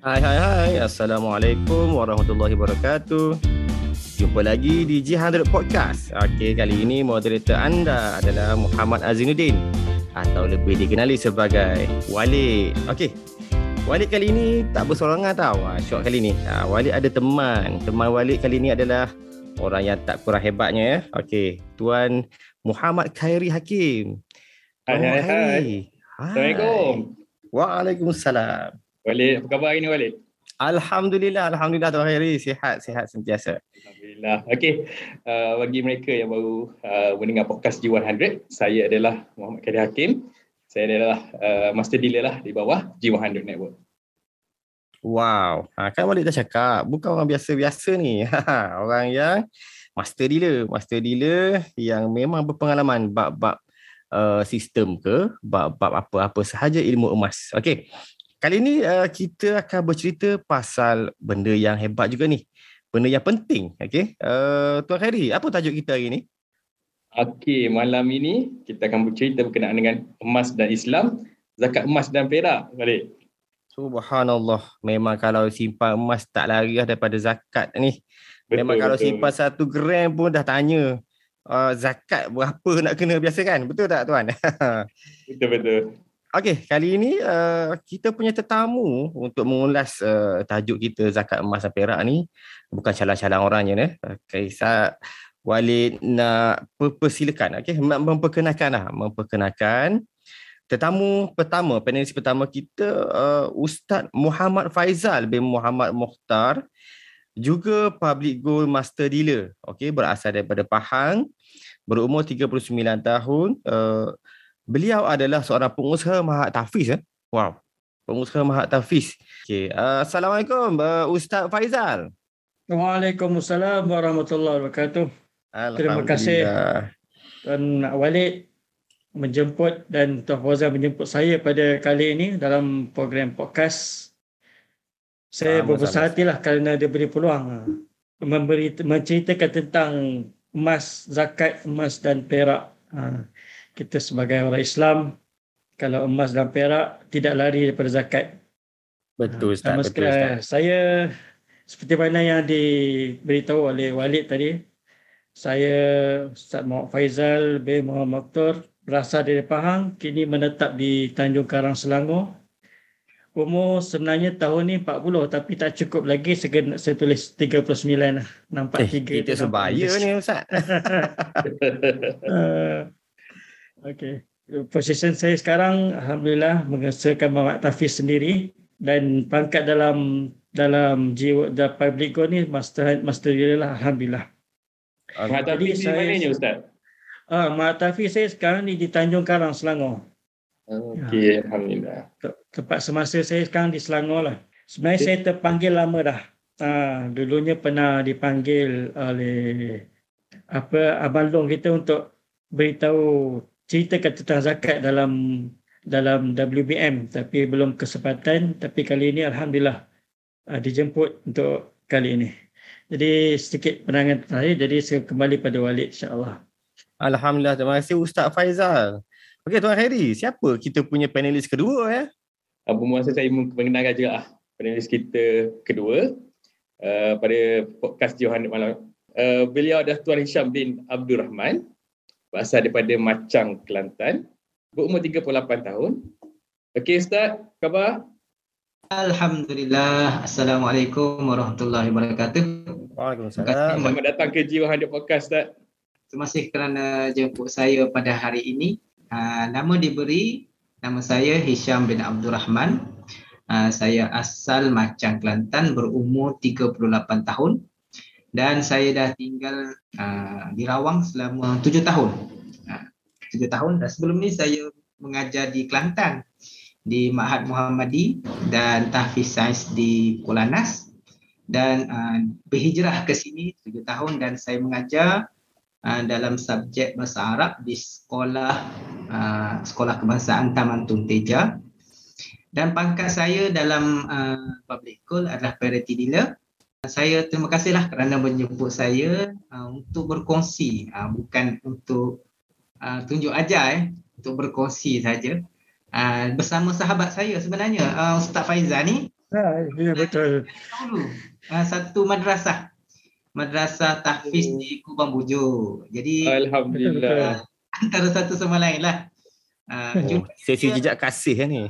[0.00, 0.72] Hai hai hai.
[0.80, 3.36] Assalamualaikum warahmatullahi wabarakatuh.
[4.16, 6.16] Jumpa lagi di G100 Podcast.
[6.16, 9.60] Okey kali ini moderator anda adalah Muhammad Azinuddin
[10.16, 13.12] Atau lebih dikenali sebagai Walid Okey
[13.84, 15.60] Walid kali ini tak bersorangan tau.
[15.68, 16.32] Ha, Syok kali ni.
[16.48, 17.76] Ha, Walid ada teman.
[17.84, 19.04] Teman Walid kali ni adalah
[19.60, 20.98] Orang yang tak kurang hebatnya ya.
[21.12, 22.24] Okey Tuan
[22.64, 24.24] Muhammad Khairi Hakim.
[24.88, 25.68] Hai hai hai.
[26.16, 27.20] Assalamualaikum.
[27.52, 30.14] Waalaikumsalam Walid, apa khabar hari ni Walid?
[30.60, 32.36] Alhamdulillah, Alhamdulillah Tuan Khairi.
[32.36, 33.64] Sihat, sihat sentiasa.
[33.72, 34.44] Alhamdulillah.
[34.44, 34.84] Okey,
[35.24, 40.10] uh, bagi mereka yang baru uh, mendengar podcast G100, saya adalah Muhammad Khairi Hakim.
[40.68, 43.80] Saya adalah uh, master dealer lah di bawah G100 Network.
[45.00, 48.28] Wow, ha, kan Walid dah cakap, bukan orang biasa-biasa ni.
[48.84, 49.48] orang yang
[49.96, 50.68] master dealer.
[50.68, 53.56] Master dealer yang memang berpengalaman bab-bab
[54.12, 57.48] uh, sistem ke, bab-bab apa-apa sahaja ilmu emas.
[57.56, 57.88] Okey,
[58.40, 62.48] Kali ini uh, kita akan bercerita pasal benda yang hebat juga ni.
[62.88, 63.76] Benda yang penting.
[63.76, 64.16] Okay.
[64.16, 66.20] Uh, Tuan Khairi, apa tajuk kita hari ni?
[67.20, 71.20] Okey, malam ini kita akan bercerita berkenaan dengan emas dan Islam,
[71.60, 72.72] zakat emas dan perak.
[72.72, 73.12] Balik.
[73.76, 74.64] Subhanallah.
[74.80, 78.00] Memang kalau simpan emas tak lari lah daripada zakat ni.
[78.48, 79.04] Betul, Memang kalau betul.
[79.04, 80.96] simpan satu gram pun dah tanya.
[81.44, 83.68] Uh, zakat berapa nak kena biasa kan?
[83.68, 84.32] Betul tak tuan?
[85.28, 86.08] Betul-betul.
[86.30, 91.74] Okey, kali ini uh, kita punya tetamu untuk mengulas uh, tajuk kita zakat emas dan
[91.74, 92.30] perak ni
[92.70, 93.86] bukan calang-calang orangnya ni.
[93.98, 94.94] Okey, saya
[95.42, 100.06] Walid nak persilakan okey mem- memperkenalkan lah, memperkenalkan
[100.70, 106.62] tetamu pertama, panelis pertama kita uh, Ustaz Muhammad Faizal bin Muhammad Mukhtar
[107.34, 109.50] juga public gold master dealer.
[109.66, 111.26] Okey, berasal daripada Pahang,
[111.82, 112.70] berumur 39
[113.02, 114.14] tahun, uh,
[114.70, 116.94] Beliau adalah seorang pengusaha Mahat Tafiz.
[116.94, 117.02] Eh?
[117.34, 117.58] Wow.
[118.06, 119.18] Pengusaha Mahat Tafiz.
[119.42, 119.66] Okay.
[119.74, 122.14] Uh, Assalamualaikum uh, Ustaz Faizal.
[122.70, 125.10] Waalaikumsalam warahmatullahi wabarakatuh.
[125.74, 126.46] Terima kasih.
[127.42, 128.46] Tuan Walid
[129.10, 134.14] menjemput dan Tuan Fauzan menjemput saya pada kali ini dalam program podcast.
[135.34, 137.66] Saya berbesar hatilah kerana dia beri peluang ah,
[138.22, 139.92] memberi menceritakan tentang
[140.54, 142.70] emas, zakat emas dan perak.
[142.94, 143.26] Ah,
[143.80, 145.16] Kita sebagai orang Islam
[145.80, 148.36] kalau emas dan perak tidak lari daripada zakat.
[149.16, 149.72] Betul Ustaz.
[149.72, 150.44] Sama Betul sekali Ustaz.
[150.44, 150.78] saya
[151.64, 154.60] seperti mana yang diberitahu oleh Walid tadi,
[155.32, 155.78] saya
[156.28, 162.36] Ustaz Muhammad Faizal bin Muhammad Maktur berasal dari Pahang, kini menetap di Tanjung Karang Selangor.
[163.32, 168.28] Umur sebenarnya tahun ni 40 tapi tak cukup lagi saya, saya tulis 39 lah.
[168.52, 170.44] Nampak Eh, tiga kita tu nampak sebaya ni Ustaz.
[172.28, 172.90] Uh,
[173.84, 174.14] okay.
[174.68, 178.50] Position saya sekarang Alhamdulillah mengesahkan Muhammad Tafiz sendiri
[178.82, 184.26] dan pangkat dalam dalam jiwa the public ni master master dealer lah Alhamdulillah.
[185.14, 186.56] Jadi Tafiz di saya- mana ni Ustaz?
[187.30, 190.02] Ah, Muhammad Tafiz saya sekarang ni di Tanjung Karang Selangor.
[190.66, 192.10] Okey, Alhamdulillah.
[192.18, 194.36] Te- Tempat semasa saya sekarang di Selangor lah.
[194.66, 196.20] Sebenarnya saya terpanggil lama dah.
[196.58, 199.38] Ah, dulunya pernah dipanggil oleh
[200.50, 202.18] apa Abang Long kita untuk
[202.50, 203.38] beritahu
[203.70, 205.12] ceritakan tentang zakat dalam
[205.86, 209.86] dalam WBM tapi belum kesempatan tapi kali ini alhamdulillah
[210.50, 212.28] ah, dijemput untuk kali ini.
[212.90, 216.42] Jadi sedikit penangan saya jadi saya kembali pada Walid insya-Allah.
[216.98, 217.54] Alhamdulillah.
[217.54, 219.06] Terima kasih Ustaz Faizal.
[219.46, 222.04] Okey Tuan Khairi, siapa kita punya panelis kedua ya?
[222.66, 224.26] Apa masa saya mengenalkan juga ah,
[224.58, 226.18] panelis kita kedua
[226.82, 228.90] uh, pada podcast Johan malam.
[229.14, 231.70] Uh, beliau adalah Tuan Hisham bin Abdul Rahman
[232.30, 234.30] berasal daripada Macang, Kelantan.
[234.70, 235.92] Berumur 38 tahun.
[236.78, 238.06] Okey Ustaz, khabar?
[238.86, 240.22] Alhamdulillah.
[240.22, 242.42] Assalamualaikum warahmatullahi wabarakatuh.
[242.94, 243.82] Waalaikumsalam.
[243.82, 245.58] Selamat datang ke G100 Podcast Ustaz.
[246.06, 248.78] Terima kasih kerana jemput saya pada hari ini.
[249.10, 250.46] Uh, nama diberi,
[250.82, 252.86] nama saya Hisham bin Abdul Rahman.
[253.50, 256.78] Uh, saya asal Macang Kelantan berumur 38
[257.26, 257.66] tahun
[258.30, 262.10] dan saya dah tinggal uh, di Rawang selama 7 tahun.
[262.66, 262.84] Uh,
[263.34, 266.22] 7 tahun dan sebelum ni saya mengajar di Kelantan
[266.84, 270.88] di Ma'had Muhammadi dan Tahfiz Sains di Kuala Nas
[271.50, 275.28] dan uh, berhijrah ke sini 7 tahun dan saya mengajar
[275.84, 278.54] uh, dalam subjek bahasa Arab di sekolah
[279.10, 281.60] uh, sekolah kebangsaan Taman Tun Teja
[282.50, 286.39] dan pangkat saya dalam uh, public school adalah priority dealer.
[286.88, 292.24] Saya terima kasihlah kerana menjemput saya uh, untuk berkongsi uh, bukan untuk
[292.80, 293.82] uh, tunjuk ajar eh
[294.16, 295.44] untuk berkongsi saja
[295.92, 298.96] uh, bersama sahabat saya sebenarnya uh, Ustaz Faizal ni
[299.30, 300.42] Ha, ya betul.
[300.42, 301.06] dulu.
[301.52, 302.74] Uh, satu madrasah.
[303.30, 305.86] Madrasah tahfiz di Kubang Bujo.
[305.86, 307.38] Jadi Alhamdulillah.
[307.78, 309.06] antara satu sama lain lah.
[309.70, 311.62] Uh, Oh, sesi jejak kasih kan ni.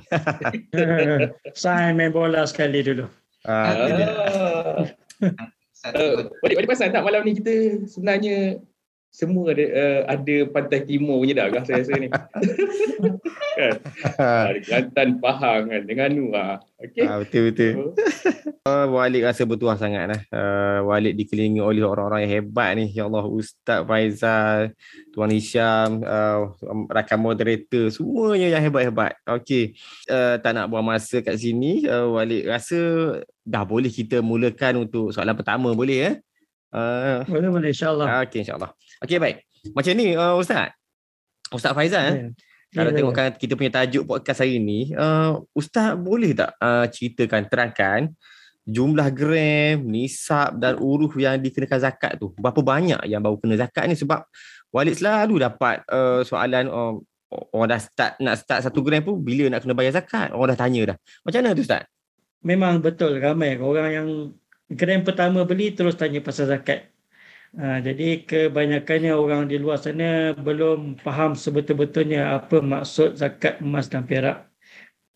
[1.53, 3.05] Saya main bola sekali dulu.
[3.45, 4.89] Ah, Ah.
[5.21, 8.61] Satu Uh, Wadi, Wadi pasal tak malam ni kita sebenarnya
[9.11, 12.09] semua ada uh, ada pantai timur punya dah kah saya rasa ni.
[13.59, 13.75] kan?
[14.23, 16.63] Ada Kelantan, Pahang kan dengan nu ah.
[16.79, 17.05] Okey.
[17.05, 17.73] ah, betul betul.
[18.63, 20.21] Uh, Walid rasa bertuah sangat lah.
[20.31, 22.87] Uh, Walid dikelilingi oleh orang-orang yang hebat ni.
[22.95, 24.79] Ya Allah, Ustaz Faizal,
[25.11, 26.55] Tuan Hisham, uh,
[26.89, 29.19] rakan moderator, semuanya yang hebat-hebat.
[29.27, 29.75] Okey,
[30.07, 31.83] uh, tak nak buang masa kat sini.
[31.85, 32.79] Uh, Walid rasa
[33.43, 36.13] dah boleh kita mulakan untuk soalan pertama boleh ya?
[36.71, 38.23] Uh, Boleh boleh insyaAllah.
[38.23, 38.71] Okey, insyaAllah.
[39.01, 39.37] Okey, baik.
[39.73, 40.77] Macam ni, uh, Ustaz.
[41.51, 42.17] Ustaz Faizal, eh?
[42.17, 42.29] Ya.
[42.71, 47.51] Kalau Ya, tengokkan kita punya tajuk podcast hari ni, uh, Ustaz boleh tak uh, ceritakan,
[47.51, 48.15] terangkan
[48.63, 52.31] jumlah gram, nisab dan uruh yang dikenakan zakat tu?
[52.39, 53.99] Berapa banyak yang baru kena zakat ni?
[53.99, 54.23] Sebab
[54.71, 56.95] Walid selalu dapat uh, soalan uh,
[57.51, 60.31] orang dah start nak start satu gram pun bila nak kena bayar zakat?
[60.31, 60.97] Orang dah tanya dah.
[61.27, 61.83] Macam mana tu Ustaz?
[62.47, 64.09] Memang betul ramai orang yang
[64.71, 66.87] gram pertama beli terus tanya pasal zakat.
[67.51, 74.07] Ha, jadi kebanyakannya orang di luar sana belum faham sebetul-betulnya apa maksud zakat emas dan
[74.07, 74.47] perak.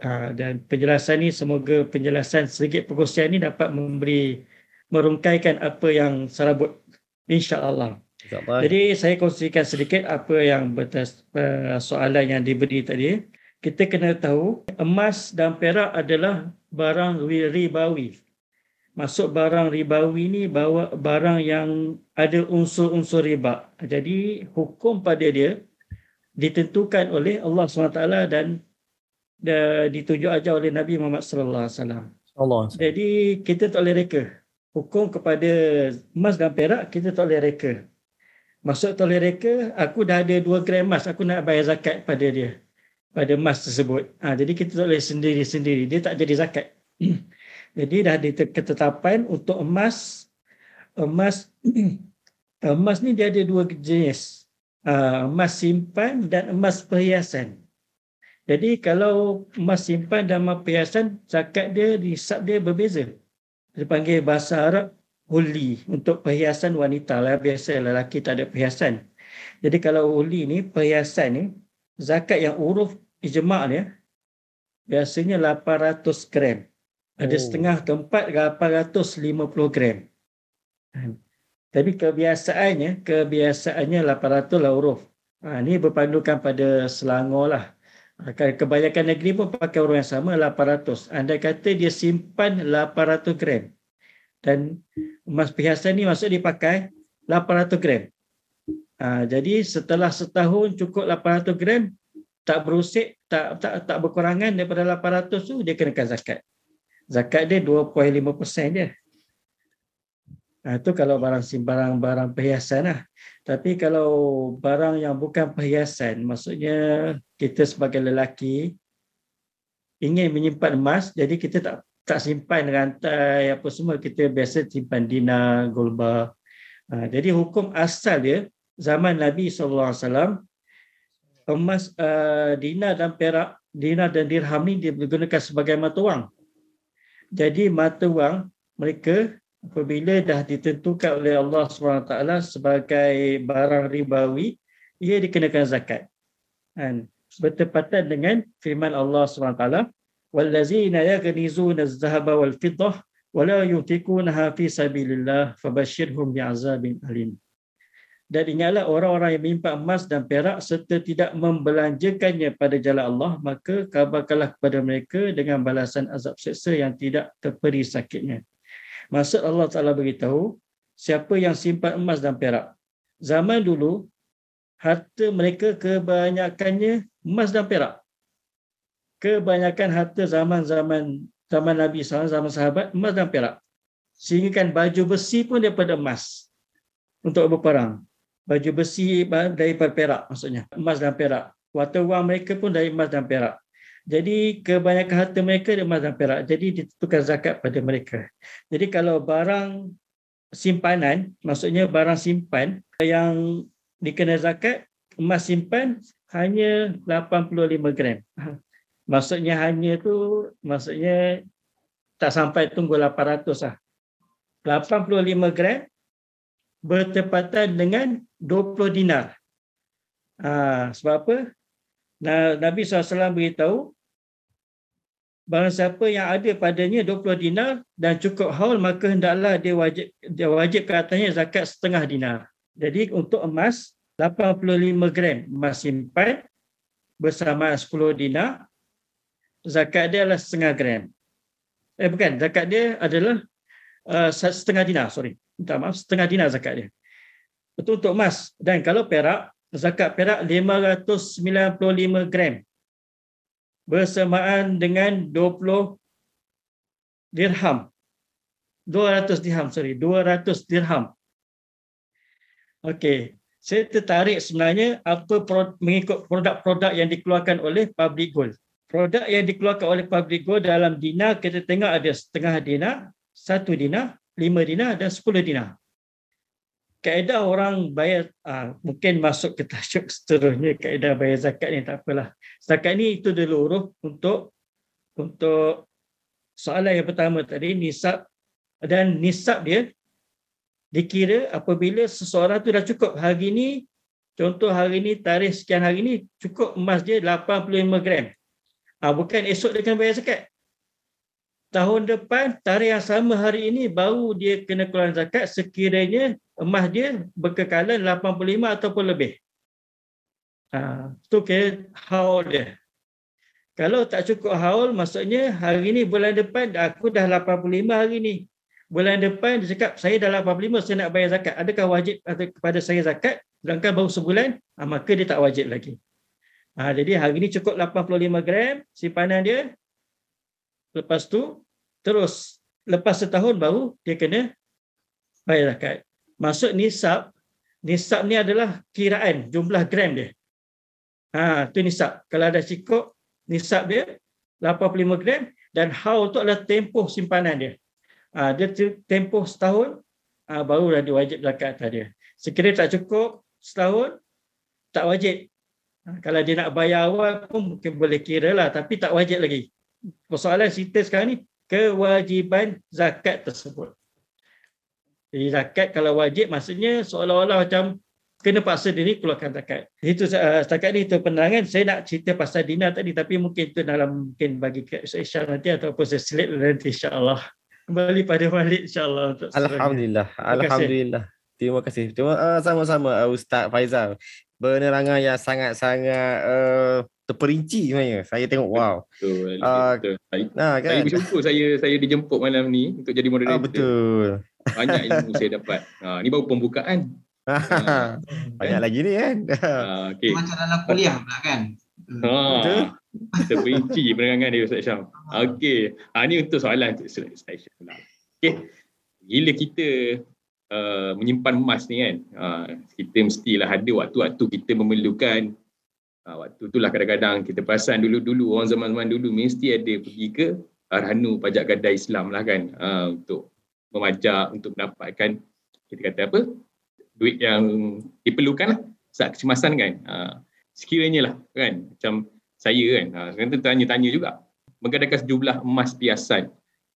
[0.02, 4.42] Ha, dan penjelasan ni semoga penjelasan sedikit perkongsian ni dapat memberi
[4.90, 6.82] merungkaikan apa yang serabut
[7.30, 8.02] insya-Allah.
[8.24, 8.60] InsyaAllah.
[8.64, 13.20] Jadi saya kongsikan sedikit apa yang betas, uh, soalan yang diberi tadi.
[13.60, 18.23] Kita kena tahu emas dan perak adalah barang wi- ribawi.
[18.94, 23.66] Masuk barang ribawi ni bawa barang yang ada unsur-unsur riba.
[23.82, 25.58] Jadi hukum pada dia
[26.38, 28.62] ditentukan oleh Allah SWT dan
[29.42, 32.04] uh, ditunjuk ajar oleh Nabi Muhammad sallallahu alaihi wasallam.
[32.38, 32.62] Allah.
[32.70, 33.08] Jadi
[33.42, 34.22] kita tak boleh reka.
[34.74, 35.50] Hukum kepada
[36.14, 37.72] emas dan perak kita tak boleh reka.
[38.62, 42.26] Maksud tak boleh reka, aku dah ada 2 gram emas, aku nak bayar zakat pada
[42.30, 42.62] dia.
[43.10, 44.10] Pada emas tersebut.
[44.22, 45.82] Ha, jadi kita tak boleh sendiri-sendiri.
[45.90, 46.66] Dia tak jadi zakat.
[47.74, 48.16] jadi dah
[48.54, 50.30] ketetapan untuk emas.
[50.94, 51.50] Emas
[52.62, 54.46] emas ni dia ada dua jenis.
[54.86, 57.58] Ha, emas simpan dan emas perhiasan.
[58.46, 63.10] Jadi kalau emas simpan dan emas perhiasan, zakat dia, nisab dia berbeza.
[63.74, 64.86] Dia panggil bahasa Arab
[65.26, 67.40] huli untuk perhiasan wanita lah.
[67.40, 69.02] Biasa lelaki tak ada perhiasan.
[69.64, 71.42] Jadi kalau huli ni, perhiasan ni,
[71.96, 72.94] zakat yang uruf
[73.24, 73.82] ijma' dia,
[74.84, 76.58] biasanya 800 gram.
[77.14, 77.42] Ada Oh.
[77.42, 80.02] setengah tempat 850 gram.
[81.74, 85.02] Tapi kebiasaannya, kebiasaannya 800 lah uruf.
[85.42, 87.64] Ha, ni berpandukan pada Selangor lah.
[88.38, 91.10] Ke- Kebanyakan negeri pun pakai urut yang sama 800.
[91.10, 93.62] Andai kata dia simpan 800 gram.
[94.38, 94.78] Dan
[95.26, 96.94] emas perhiasan ni maksud dia pakai
[97.26, 98.02] 800 gram.
[99.02, 101.90] Ha, jadi setelah setahun cukup 800 gram,
[102.46, 106.38] tak berusik, tak tak tak berkurangan daripada 800 tu, dia kenakan zakat.
[107.08, 108.88] Zakat dia 2.5% je.
[110.64, 113.04] Ha, itu kalau barang barang barang perhiasan lah.
[113.44, 114.08] Tapi kalau
[114.56, 118.72] barang yang bukan perhiasan, maksudnya kita sebagai lelaki
[120.00, 125.68] ingin menyimpan emas, jadi kita tak tak simpan rantai apa semua, kita biasa simpan dinar,
[125.68, 126.32] gold bar.
[126.88, 128.38] Ha, jadi hukum asal dia
[128.80, 130.40] zaman Nabi SAW
[131.44, 136.22] emas uh, dinar dan perak, dinar dan dirham ni digunakan sebagai mata wang.
[137.33, 144.57] Jadi mata wang mereka apabila dah ditentukan oleh Allah SWT sebagai barang ribawi,
[144.97, 146.07] ia dikenakan zakat.
[146.73, 147.05] Dan
[147.37, 149.93] bertepatan dengan firman Allah SWT,
[150.29, 152.91] وَالَّذِينَ يَغْنِزُونَ الزَّهَبَ وَالْفِضَّةَ
[153.33, 157.42] وَلَا يُنْفِقُونَهَا فِي سَبِيلِ اللَّهِ فَبَشِّرْهُمْ بِعَذَابٍ أَلِيمٍ
[158.34, 163.86] dan ingatlah orang-orang yang menyimpan emas dan perak serta tidak membelanjakannya pada jalan Allah, maka
[163.86, 168.42] kabarkanlah kepada mereka dengan balasan azab seksa yang tidak terperi sakitnya.
[169.14, 170.58] Maksud Allah Ta'ala beritahu,
[170.98, 172.74] siapa yang simpan emas dan perak.
[173.22, 174.10] Zaman dulu,
[174.82, 178.02] harta mereka kebanyakannya emas dan perak.
[179.22, 183.62] Kebanyakan harta zaman-zaman zaman Nabi SAW, zaman sahabat, emas dan perak.
[184.18, 186.50] Sehingga kan baju besi pun daripada emas
[187.22, 188.02] untuk berperang.
[188.44, 189.24] Baju besi
[189.56, 191.52] daripada perak maksudnya, emas dan perak.
[191.72, 193.56] Water wang mereka pun dari emas dan perak.
[194.04, 196.44] Jadi kebanyakan harta mereka dari emas dan perak.
[196.44, 198.28] Jadi ditentukan zakat pada mereka.
[198.68, 199.88] Jadi kalau barang
[200.52, 203.64] simpanan, maksudnya barang simpan yang
[204.04, 204.84] dikena zakat,
[205.16, 206.04] emas simpan
[206.36, 208.18] hanya 85 gram.
[209.04, 211.44] Maksudnya hanya tu, maksudnya
[212.16, 213.76] tak sampai tunggu 800 lah.
[214.64, 215.84] 85 gram
[216.84, 219.32] bertepatan dengan 20 dinar.
[220.44, 221.36] Ha, sebab apa?
[222.60, 223.94] Nabi SAW beritahu
[225.44, 230.48] Barang siapa yang ada padanya 20 dinar dan cukup haul maka hendaklah dia wajib dia
[230.48, 232.38] wajib ke atasnya zakat setengah dinar.
[232.72, 236.40] Jadi untuk emas 85 gram emas simpan
[237.20, 238.64] bersama 10 dinar
[239.68, 241.02] zakat dia adalah setengah gram.
[242.00, 243.44] Eh bukan, zakat dia adalah
[244.08, 245.36] uh, setengah dinar, sorry.
[245.58, 246.88] Minta maaf, setengah dinar zakat dia.
[247.78, 248.54] Itu untuk emas.
[248.58, 252.62] Dan kalau perak, zakat perak 595 gram
[253.84, 255.98] bersamaan dengan 20
[257.34, 257.90] dirham.
[258.86, 259.96] 200 dirham, sorry.
[259.96, 261.12] 200 dirham.
[262.84, 263.36] Okey.
[263.64, 265.40] Saya tertarik sebenarnya apa
[265.80, 268.52] mengikut produk-produk yang dikeluarkan oleh Public Gold.
[268.92, 272.94] Produk yang dikeluarkan oleh Public Gold dalam dinar, kita tengok ada setengah dinar,
[273.32, 275.78] satu dinar, lima dinar dan sepuluh dinar
[277.04, 282.32] kaedah orang bayar uh, mungkin masuk ke tasyuk seterusnya kaedah bayar zakat ni tak apalah.
[282.64, 284.56] Zakat ni itu dulu huruf untuk
[285.20, 285.84] untuk
[286.56, 288.24] soalan yang pertama tadi nisab
[288.80, 289.92] dan nisab dia
[290.88, 293.68] dikira apabila seseorang tu dah cukup hari ni
[294.32, 298.32] contoh hari ni tarikh sekian hari ni cukup emas dia 85 gram.
[299.04, 300.48] Ah bukan esok dia kena bayar zakat
[301.74, 307.26] tahun depan tarikh yang sama hari ini baru dia kena keluar zakat sekiranya emas dia
[307.34, 309.34] berkekalan 85 ataupun lebih.
[310.70, 312.78] Ha, tu kira haul dia.
[313.74, 318.34] Kalau tak cukup haul, maksudnya hari ini bulan depan aku dah 85 hari ini.
[318.86, 321.54] Bulan depan dia cakap saya dah 85 saya nak bayar zakat.
[321.58, 323.42] Adakah wajib kepada saya zakat?
[323.66, 325.98] Sedangkan baru sebulan, ha, maka dia tak wajib lagi.
[326.78, 329.74] Ha, jadi hari ini cukup 85 gram simpanan dia.
[330.94, 331.63] Lepas tu
[332.04, 334.52] Terus lepas setahun baru dia kena
[335.48, 335.96] bayar zakat.
[336.36, 337.32] Maksud nisab,
[337.80, 340.28] nisab ni adalah kiraan jumlah gram dia.
[341.32, 342.22] Ha, tu nisab.
[342.28, 343.16] Kalau ada cukup
[343.48, 344.20] nisab dia
[344.60, 347.72] 85 gram dan haul tu adalah tempoh simpanan dia.
[348.36, 348.68] Ha, dia
[349.08, 350.04] tempoh setahun
[350.46, 352.06] ha, baru dah diwajib zakat atas dia.
[352.36, 354.20] Sekiranya tak cukup setahun
[354.92, 355.48] tak wajib.
[356.04, 359.72] Ha, kalau dia nak bayar awal pun mungkin boleh kira lah tapi tak wajib lagi.
[360.28, 361.36] Persoalan cerita sekarang ni
[361.74, 363.90] kewajiban zakat tersebut.
[365.34, 367.98] Jadi zakat kalau wajib maksudnya seolah-olah macam
[368.38, 369.90] kena paksa diri keluarkan zakat.
[369.98, 371.66] Itu uh, setakat ni itu penerangan.
[371.66, 376.04] Saya nak cerita pasal dinar tadi tapi mungkin itu dalam mungkin bagi Aisyah nanti ataupun
[376.06, 377.42] saya selit nanti insya-Allah.
[377.90, 380.26] Kembali pada Walid insya-Allah untuk Alhamdulillah.
[380.30, 381.22] Terima Alhamdulillah.
[381.58, 382.04] Terima kasih.
[382.14, 384.14] Terima uh, sama-sama uh, Ustaz Faizal.
[384.64, 388.24] Penerangan yang sangat-sangat uh, terperinci sebenarnya.
[388.24, 389.04] Saya tengok wow.
[389.12, 389.60] Betul.
[389.60, 390.14] Uh, betul.
[390.32, 390.88] Saya, nah, kan?
[390.88, 393.52] saya bersyukur saya saya dijemput malam ni untuk jadi moderator.
[393.52, 394.28] Ah, betul.
[394.64, 395.80] Banyak ilmu saya dapat.
[396.00, 397.12] Ha, ni baru pembukaan.
[397.44, 398.16] ha,
[398.60, 399.36] banyak lagi ni kan.
[399.52, 399.72] Ha,
[400.16, 400.32] okay.
[400.32, 401.60] Macam dalam kuliah pula kan.
[402.24, 402.80] Ha, betul.
[403.52, 405.12] Terperinci penerangan dia Ustaz Syam.
[405.28, 405.92] Okey.
[406.16, 407.28] Ha, ni untuk soalan Ustaz
[407.60, 407.92] Syam.
[408.40, 408.64] Okey.
[409.28, 409.88] Gila kita
[410.72, 412.16] uh, menyimpan emas ni kan.
[412.32, 412.64] Uh,
[412.96, 415.52] kita mestilah ada waktu-waktu kita memerlukan.
[416.24, 420.46] Ha, waktu itulah kadang-kadang kita perasan dulu-dulu orang zaman-zaman dulu mesti ada pergi ke
[420.88, 422.72] Arhanu pajak gadai Islam lah kan.
[422.80, 423.52] Ha, untuk
[423.92, 425.36] memajak untuk mendapatkan
[425.92, 426.40] kita kata apa
[427.20, 427.62] duit yang
[428.24, 428.80] diperlukan lah
[429.12, 429.92] saat kecemasan kan.
[430.08, 430.40] Ha,
[430.72, 431.92] sekiranya lah kan.
[431.92, 432.24] Macam
[432.56, 433.36] saya kan.
[433.36, 434.40] Sekarang tanya-tanya juga.
[434.80, 436.48] Menggadaikan sejumlah emas piasan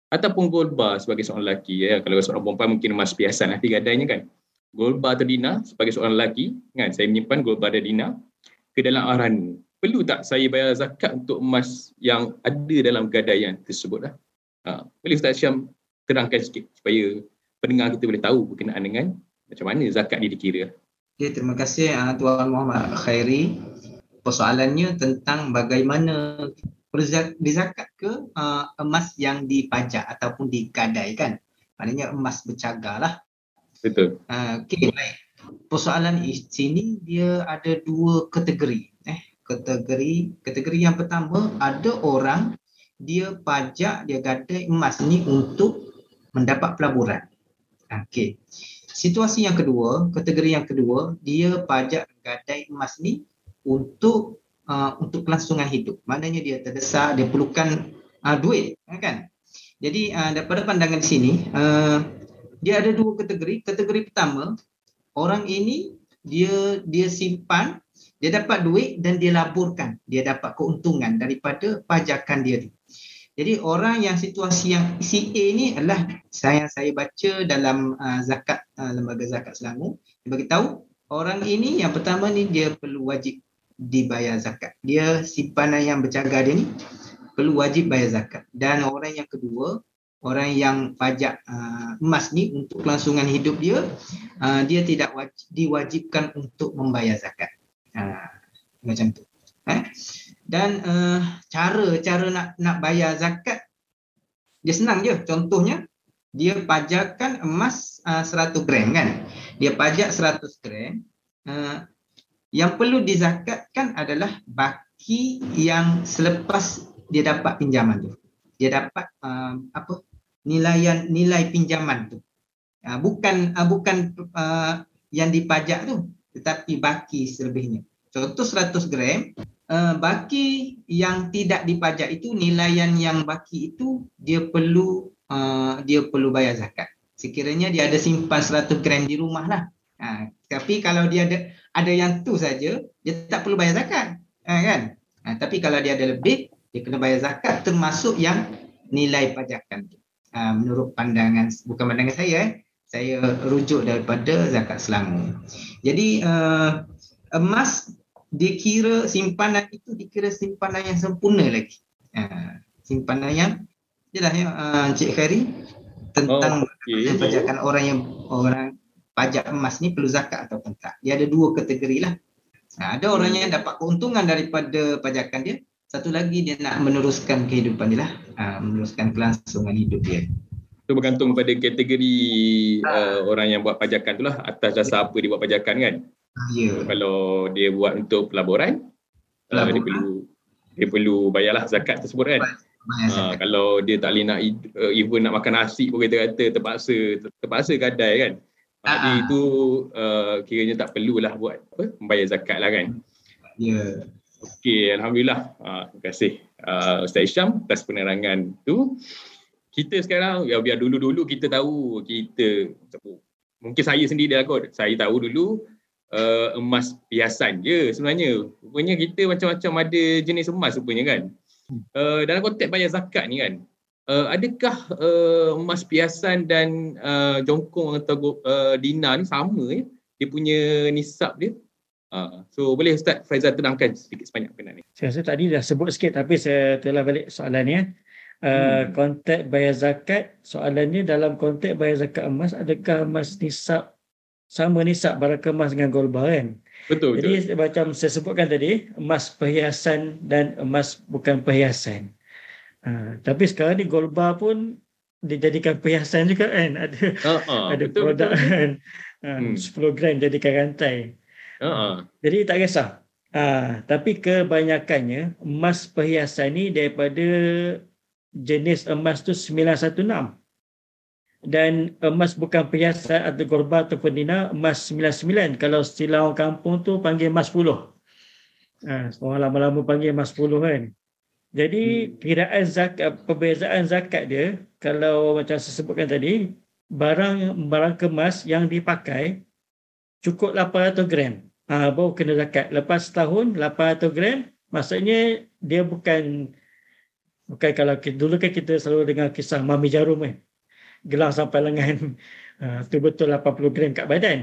[0.07, 4.05] ataupun gold bar sebagai seorang lelaki ya kalau seorang perempuan mungkin emas piasan nanti gadainya
[4.07, 4.21] kan
[4.71, 8.11] gold bar atau dinar sebagai seorang lelaki kan saya menyimpan gold bar dan dinar
[8.71, 14.09] ke dalam arahan perlu tak saya bayar zakat untuk emas yang ada dalam gadaian tersebut
[14.09, 14.13] lah.
[14.65, 15.69] Ha, boleh Ustaz Syam
[16.09, 17.21] terangkan sikit supaya
[17.61, 19.05] pendengar kita boleh tahu berkenaan dengan
[19.47, 20.73] macam mana zakat ni dikira.
[21.17, 23.57] Okay, terima kasih uh, Tuan Muhammad Khairi.
[24.21, 26.45] Persoalannya tentang bagaimana
[27.37, 31.37] berzakat ke uh, emas yang dipajak ataupun digadaikan.
[31.77, 33.13] Maknanya emas bercagar lah.
[33.79, 34.17] Betul.
[34.25, 35.27] Uh, okay, baik
[35.67, 42.55] persoalan sini dia ada dua kategori eh kategori kategori yang pertama ada orang
[42.97, 45.93] dia pajak dia gadai emas ni untuk
[46.35, 47.23] mendapat pelaburan
[47.87, 48.35] okey
[48.91, 53.23] situasi yang kedua kategori yang kedua dia pajak gadai emas ni
[53.63, 56.03] untuk uh, untuk kelangsungan hidup.
[56.05, 57.89] Maknanya dia terdesak dia perlukan
[58.21, 59.31] uh, duit kan?
[59.79, 62.03] Jadi uh, daripada pandangan sini uh,
[62.61, 63.63] dia ada dua kategori.
[63.65, 64.53] Kategori pertama
[65.17, 67.79] orang ini dia dia simpan
[68.17, 69.97] dia dapat duit dan dia laburkan.
[70.05, 72.65] Dia dapat keuntungan daripada pajakan dia
[73.37, 78.89] Jadi orang yang situasi yang si ni adalah saya saya baca dalam uh, zakat uh,
[78.97, 80.81] lembaga zakat Selangor dia bagi tahu
[81.13, 83.37] orang ini yang pertama ni dia perlu wajib
[83.77, 84.73] dibayar zakat.
[84.81, 86.65] Dia simpanan yang berjaga dia ni
[87.37, 88.43] perlu wajib bayar zakat.
[88.49, 89.79] Dan orang yang kedua,
[90.25, 93.85] orang yang pajak uh, emas ni untuk kelangsungan hidup dia,
[94.41, 97.53] uh, dia tidak wajib, diwajibkan untuk membayar zakat.
[97.93, 98.33] Uh,
[98.81, 99.21] macam tu.
[99.69, 99.85] Eh?
[100.41, 101.21] Dan uh,
[101.53, 103.67] cara cara nak nak bayar zakat
[104.65, 105.15] dia senang je.
[105.23, 105.85] Contohnya
[106.35, 109.23] dia pajakkan emas uh, 100 gram kan.
[109.61, 111.05] Dia pajak 100 gram.
[111.47, 111.87] Uh,
[112.57, 118.11] yang perlu dizakatkan adalah baki yang selepas dia dapat pinjaman tu.
[118.57, 120.01] Dia dapat uh, apa?
[120.47, 122.17] nilaian nilai pinjaman tu.
[122.81, 127.85] Uh, bukan uh, bukan uh, yang dipajak tu tetapi baki selebihnya.
[128.09, 129.37] Contoh 100 gram
[129.69, 136.33] uh, baki yang tidak dipajak itu nilaian yang baki itu dia perlu uh, dia perlu
[136.33, 136.89] bayar zakat.
[137.13, 139.61] Sekiranya dia ada simpan 100 gram di rumah lah.
[139.99, 144.17] Uh, tapi kalau dia ada ada yang tu saja, dia tak perlu bayar zakat.
[144.49, 144.81] Uh, kan?
[145.21, 148.49] Uh, tapi kalau dia ada lebih, dia kena bayar zakat termasuk yang
[148.89, 150.01] nilai pajakan tu.
[150.33, 152.49] Uh, menurut pandangan, bukan pandangan saya, eh.
[152.89, 155.37] saya rujuk daripada zakat Selangor.
[155.85, 156.81] Jadi uh,
[157.37, 157.93] emas
[158.33, 161.77] dikira simpanan itu dikira simpanan yang sempurna lagi.
[162.15, 163.51] Uh, simpanan yang
[164.15, 165.45] jelah ya uh, Encik Khairi
[166.15, 167.13] tentang oh, okay.
[167.19, 167.99] pajakan orang yang
[168.31, 168.76] orang
[169.17, 171.01] pajak emas ni perlu zakat atau tak.
[171.01, 172.13] Dia ada dua kategori lah.
[172.77, 175.55] Nah, ada orang yang dapat keuntungan daripada pajakan dia.
[175.89, 178.11] Satu lagi dia nak meneruskan kehidupan dia lah.
[178.37, 180.29] Uh, meneruskan kelangsungan hidup dia.
[180.85, 182.15] Itu bergantung pada kategori
[182.85, 184.37] uh, orang yang buat pajakan tu lah.
[184.45, 185.95] Atas dasar apa dia buat pajakan kan.
[186.53, 186.69] Ya.
[186.85, 188.93] Kalau dia buat untuk pelaburan,
[189.49, 189.65] pelaburan.
[189.65, 190.11] Uh, dia perlu
[190.77, 192.41] dia perlu bayarlah zakat tersebut kan.
[192.87, 194.39] Uh, kalau dia tak boleh nak
[194.77, 196.95] uh, even nak makan nasi pun kita kata terpaksa
[197.41, 198.31] terpaksa kedai kan.
[198.87, 199.41] Uh, jadi itu
[199.91, 202.85] uh, kiranya tak perlulah buat apa membayar zakat lah kan.
[203.59, 203.75] Ya.
[203.75, 203.93] Yeah.
[204.37, 205.57] Okey, alhamdulillah.
[205.59, 206.31] Uh, terima kasih
[206.63, 208.95] uh, Ustaz Isyam atas penerangan tu.
[209.73, 212.71] Kita sekarang ya biar dulu-dulu kita tahu kita
[213.61, 214.71] mungkin saya sendiri dah kot.
[214.71, 215.67] Saya tahu dulu
[216.13, 218.45] uh, emas piasan je sebenarnya.
[218.61, 221.21] Rupanya kita macam-macam ada jenis emas rupanya kan.
[221.91, 223.59] Uh, dalam konteks bayar zakat ni kan,
[224.07, 229.83] uh, adakah uh, emas piasan dan uh, jongkong atau uh, dinar ni sama ya?
[230.17, 231.53] Dia punya nisab dia?
[232.07, 234.83] Uh, so boleh Ustaz Faizal tenangkan sedikit sebanyak berkenaan ni.
[234.95, 237.75] Saya rasa tadi dah sebut sikit tapi saya telah balik soalan ni.
[237.77, 237.83] Uh,
[238.45, 238.93] hmm.
[238.93, 243.97] Konteks bayar zakat, soalannya dalam konteks bayar zakat emas, adakah emas nisab
[244.47, 246.55] sama nisab barang kemas dengan gold bar kan.
[246.87, 247.19] Betul.
[247.19, 247.55] Jadi betul.
[247.59, 252.13] macam saya sebutkan tadi, emas perhiasan dan emas bukan perhiasan.
[252.85, 254.77] Ha, tapi sekarang ni gold bar pun
[255.23, 256.77] dijadikan perhiasan juga kan.
[256.85, 257.65] Ada uh-huh.
[257.73, 258.45] ada betul, produk betul.
[258.45, 258.69] kan.
[259.25, 259.55] Ha, hmm.
[259.57, 260.95] 10 gram jadikan rantai.
[261.57, 262.05] Uh-huh.
[262.21, 262.89] Jadi tak kisah.
[263.33, 267.25] Ha, tapi kebanyakannya emas perhiasan ni daripada
[268.31, 270.37] jenis emas tu 916
[271.45, 276.97] dan emas bukan perhiasan atau korban ataupun dinar emas 99 kalau istilah orang kampung tu
[276.97, 277.67] panggil emas 10
[278.89, 280.81] ha, orang lama-lama panggil emas 10 kan
[281.55, 282.19] jadi hmm.
[282.19, 284.45] kiraan zakat perbezaan zakat dia
[284.83, 286.51] kalau macam saya sebutkan tadi
[286.91, 289.47] barang barang kemas yang dipakai
[290.23, 291.33] cukup 800 gram.
[291.67, 292.71] Ha, baru kena zakat.
[292.71, 294.37] Lepas setahun 800 gram.
[294.71, 296.51] Maksudnya dia bukan
[297.47, 300.35] bukan kalau dulu kan kita selalu dengar kisah mami jarum kan.
[301.03, 301.95] Gelang sampai lengan.
[302.59, 304.39] Uh, tu betul 80 gram kat badan.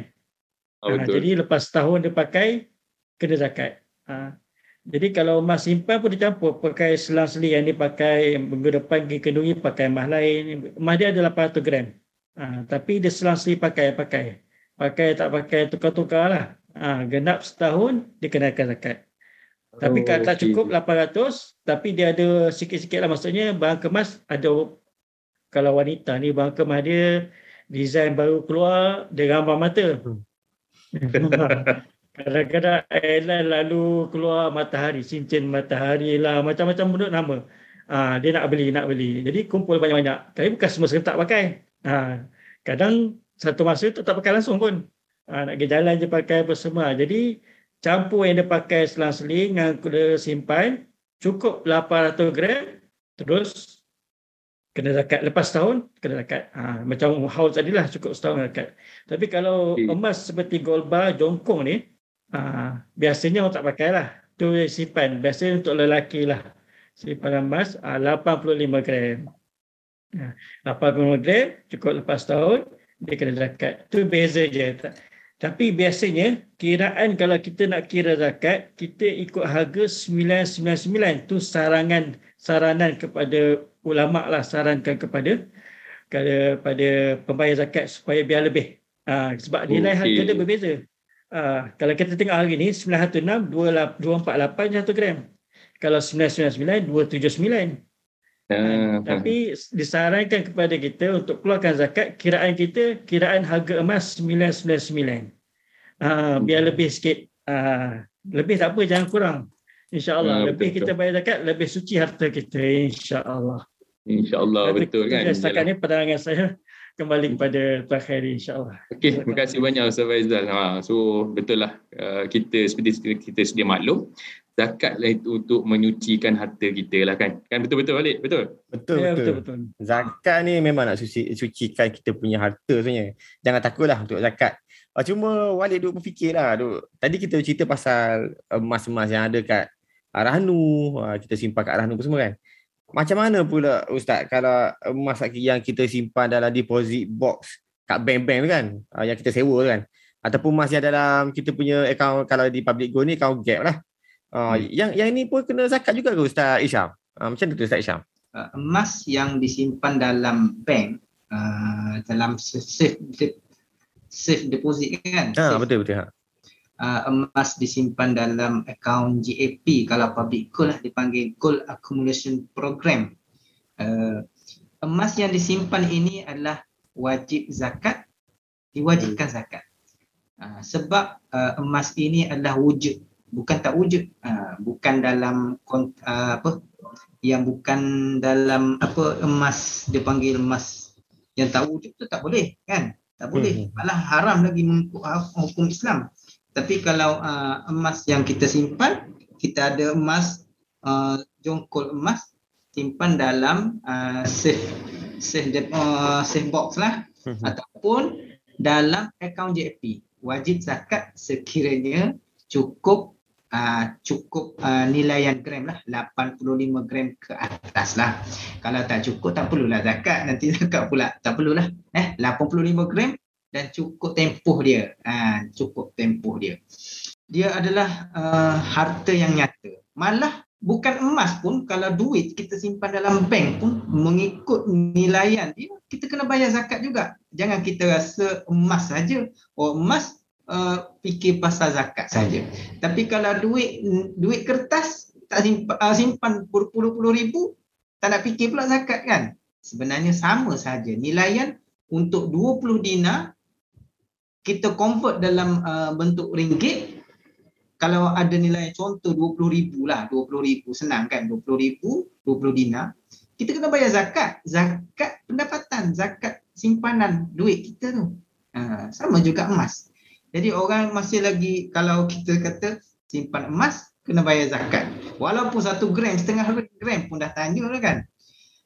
[0.84, 2.68] Oh, uh, jadi lepas tahun dia pakai
[3.16, 3.80] kena zakat.
[4.04, 4.36] Uh,
[4.84, 9.88] jadi kalau emas simpan pun dicampur pakai selang-seli yang dipakai minggu depan pergi kenduri pakai
[9.88, 10.76] emas lain.
[10.76, 11.86] Emas dia ada 800 gram.
[12.36, 14.44] Uh, tapi dia selang-seli pakai pakai.
[14.76, 16.44] Pakai tak pakai tukar-tukar lah.
[16.76, 19.08] Uh, genap setahun dikenakan zakat.
[19.80, 24.68] Tapi oh, kalau tak cukup 800 tapi dia ada sikit-sikit lah maksudnya barang kemas ada
[25.48, 27.32] kalau wanita ni bang kemah dia
[27.72, 29.96] design baru keluar dia gambar mata.
[29.96, 30.20] Hmm.
[32.14, 37.36] Kadang-kadang airline lalu keluar matahari, cincin matahari lah, macam-macam bentuk nama.
[37.90, 39.26] Ha, dia nak beli, nak beli.
[39.26, 40.18] Jadi kumpul banyak-banyak.
[40.30, 41.42] Tapi bukan semua serentak pakai.
[41.82, 42.22] Ha,
[42.62, 44.86] kadang satu masa tu tak pakai langsung pun.
[45.26, 46.86] Ha, nak pergi jalan je pakai apa semua.
[46.94, 47.42] Jadi
[47.82, 50.86] campur yang dia pakai selang-seling yang dia simpan,
[51.18, 52.78] cukup 800 gram,
[53.18, 53.82] terus
[54.74, 58.74] kena zakat lepas tahun kena zakat ha, macam haul tadi lah cukup setahun zakat
[59.06, 61.93] tapi kalau emas seperti gold bar jongkong ni
[62.34, 62.40] ha,
[62.98, 66.42] biasanya orang tak pakai lah tu simpan biasanya untuk lelaki lah
[66.98, 69.18] simpanan emas uh, 85 gram.
[70.14, 70.32] Uh,
[70.66, 72.66] 85 gram cukup lepas tahun
[73.02, 73.90] dia kena zakat.
[73.90, 74.78] Itu beza je.
[75.42, 81.26] Tapi biasanya kiraan kalau kita nak kira zakat, kita ikut harga 999.
[81.28, 85.44] Itu sarangan saranan kepada ulama lah sarankan kepada
[86.08, 88.78] kepada pembayar zakat supaya biar lebih.
[89.04, 90.00] Ha, sebab nilai okay.
[90.00, 90.72] harga dia berbeza.
[91.34, 95.26] Ha, kalau kita tengok hari ni 916 248 1 gram.
[95.82, 97.82] Kalau 999 279.
[98.44, 105.32] Uh, tapi disarankan kepada kita untuk keluarkan zakat kiraan kita kiraan harga emas 999.
[105.98, 107.24] Ah uh, biar lebih sikit.
[107.48, 107.90] Ah uh,
[108.30, 109.38] lebih tak apa jangan kurang.
[109.90, 110.86] Insya-Allah uh, lebih betul.
[110.86, 113.64] kita bayar zakat lebih suci harta kita insya-Allah.
[114.06, 115.24] Insya-Allah betul kan.
[115.32, 116.54] Setakat ni pandangan saya
[116.94, 118.78] kembali kepada Tuan Khairi insya-Allah.
[118.94, 120.46] Okey, terima kasih banyak Ustaz Faizal.
[120.46, 124.14] Ha, so betul lah uh, kita seperti kita sedia maklum
[124.54, 127.42] zakat lah itu untuk menyucikan harta kita lah kan.
[127.50, 128.22] Kan betul-betul Walid?
[128.22, 128.54] Betul?
[128.70, 129.34] Betul, ya, betul.
[129.42, 129.58] betul.
[129.82, 133.18] Zakat ni memang nak suci, sucikan kita punya harta sebenarnya.
[133.42, 134.54] Jangan takutlah untuk zakat.
[134.94, 136.54] Ah, cuma Walid duk berfikir lah.
[136.54, 136.86] Duk.
[137.02, 139.66] Tadi kita cerita pasal emas-emas yang ada kat
[140.14, 140.94] Rahnu.
[141.02, 142.34] Ah, kita simpan kat Rahnu semua kan.
[142.94, 147.58] Macam mana pula Ustaz kalau emas yang kita simpan dalam deposit box
[147.90, 148.66] kat bank-bank tu kan.
[148.94, 149.82] Ah, yang kita sewa tu kan.
[150.24, 153.76] Ataupun emas yang dalam kita punya account kalau di public go ni account gap lah.
[154.34, 154.66] Uh, hmm.
[154.70, 156.90] Yang yang ini pun kena zakat juga ke Ustaz Isham?
[157.18, 158.00] Uh, macam tu Ustaz Isham?
[158.34, 160.98] Uh, emas yang disimpan dalam bank,
[161.30, 163.38] uh, dalam safe, safe,
[164.10, 165.34] safe deposit kan?
[165.38, 166.02] Ah, betul betul.
[166.02, 166.10] Ha.
[166.74, 173.14] Uh, emas disimpan dalam akaun GAP kalau public gold lah dipanggil gold accumulation program.
[173.78, 174.26] Uh,
[174.82, 176.66] emas yang disimpan ini adalah
[176.98, 178.10] wajib zakat,
[178.74, 179.62] diwajibkan zakat.
[180.34, 182.98] Uh, sebab uh, emas ini adalah wujud
[183.34, 186.62] bukan tak wujud uh, bukan dalam uh, apa
[187.20, 187.80] yang bukan
[188.22, 190.94] dalam apa emas dia panggil emas
[191.34, 193.74] yang tak wujud tu tak boleh kan tak boleh hmm.
[193.74, 194.62] malah haram lagi
[195.34, 196.06] hukum Islam
[196.54, 199.10] tapi kalau uh, emas yang kita simpan
[199.42, 200.46] kita ada emas
[200.86, 202.32] uh, jongkol emas
[202.70, 204.62] simpan dalam uh, safe
[205.18, 207.06] safe uh, safe box lah.
[207.24, 207.40] Hmm.
[207.40, 208.20] ataupun
[208.60, 212.12] dalam akaun JP wajib zakat sekiranya
[212.52, 213.16] cukup
[213.48, 215.80] uh, cukup uh, nilaian gram lah.
[215.88, 218.20] 85 gram ke atas lah.
[218.60, 220.28] Kalau tak cukup tak perlulah zakat.
[220.28, 221.16] Nanti zakat pula.
[221.24, 221.64] Tak perlulah
[221.96, 222.12] eh?
[222.20, 223.16] 85 gram
[223.54, 226.58] dan cukup tempoh dia uh, cukup tempoh dia
[227.30, 233.30] dia adalah uh, harta yang nyata malah bukan emas pun kalau duit kita simpan dalam
[233.30, 239.30] bank pun mengikut nilaian dia kita kena bayar zakat juga jangan kita rasa emas saja
[239.54, 242.44] oh emas uh, fikir pasal zakat saja.
[242.80, 243.84] Tapi kalau duit
[244.16, 247.56] duit kertas tak simpan, uh, simpan berpuluh-puluh ribu,
[248.00, 249.22] tak nak fikir pula zakat kan?
[249.64, 250.92] Sebenarnya sama saja.
[250.92, 251.56] Nilaian
[251.88, 253.33] untuk 20 dinar
[254.44, 257.00] kita convert dalam uh, bentuk ringgit
[257.80, 261.26] kalau ada nilai contoh 20 ribu lah 20 ribu senang kan?
[261.26, 262.92] 20 ribu 20 dinar
[263.34, 264.38] kita kena bayar zakat.
[264.46, 268.14] Zakat pendapatan zakat simpanan duit kita tu.
[268.54, 269.90] Uh, sama juga emas.
[270.30, 272.78] Jadi orang masih lagi kalau kita kata
[273.10, 274.86] simpan emas kena bayar zakat.
[275.18, 276.46] Walaupun satu gram, setengah
[276.78, 277.98] gram pun dah tanya lah kan.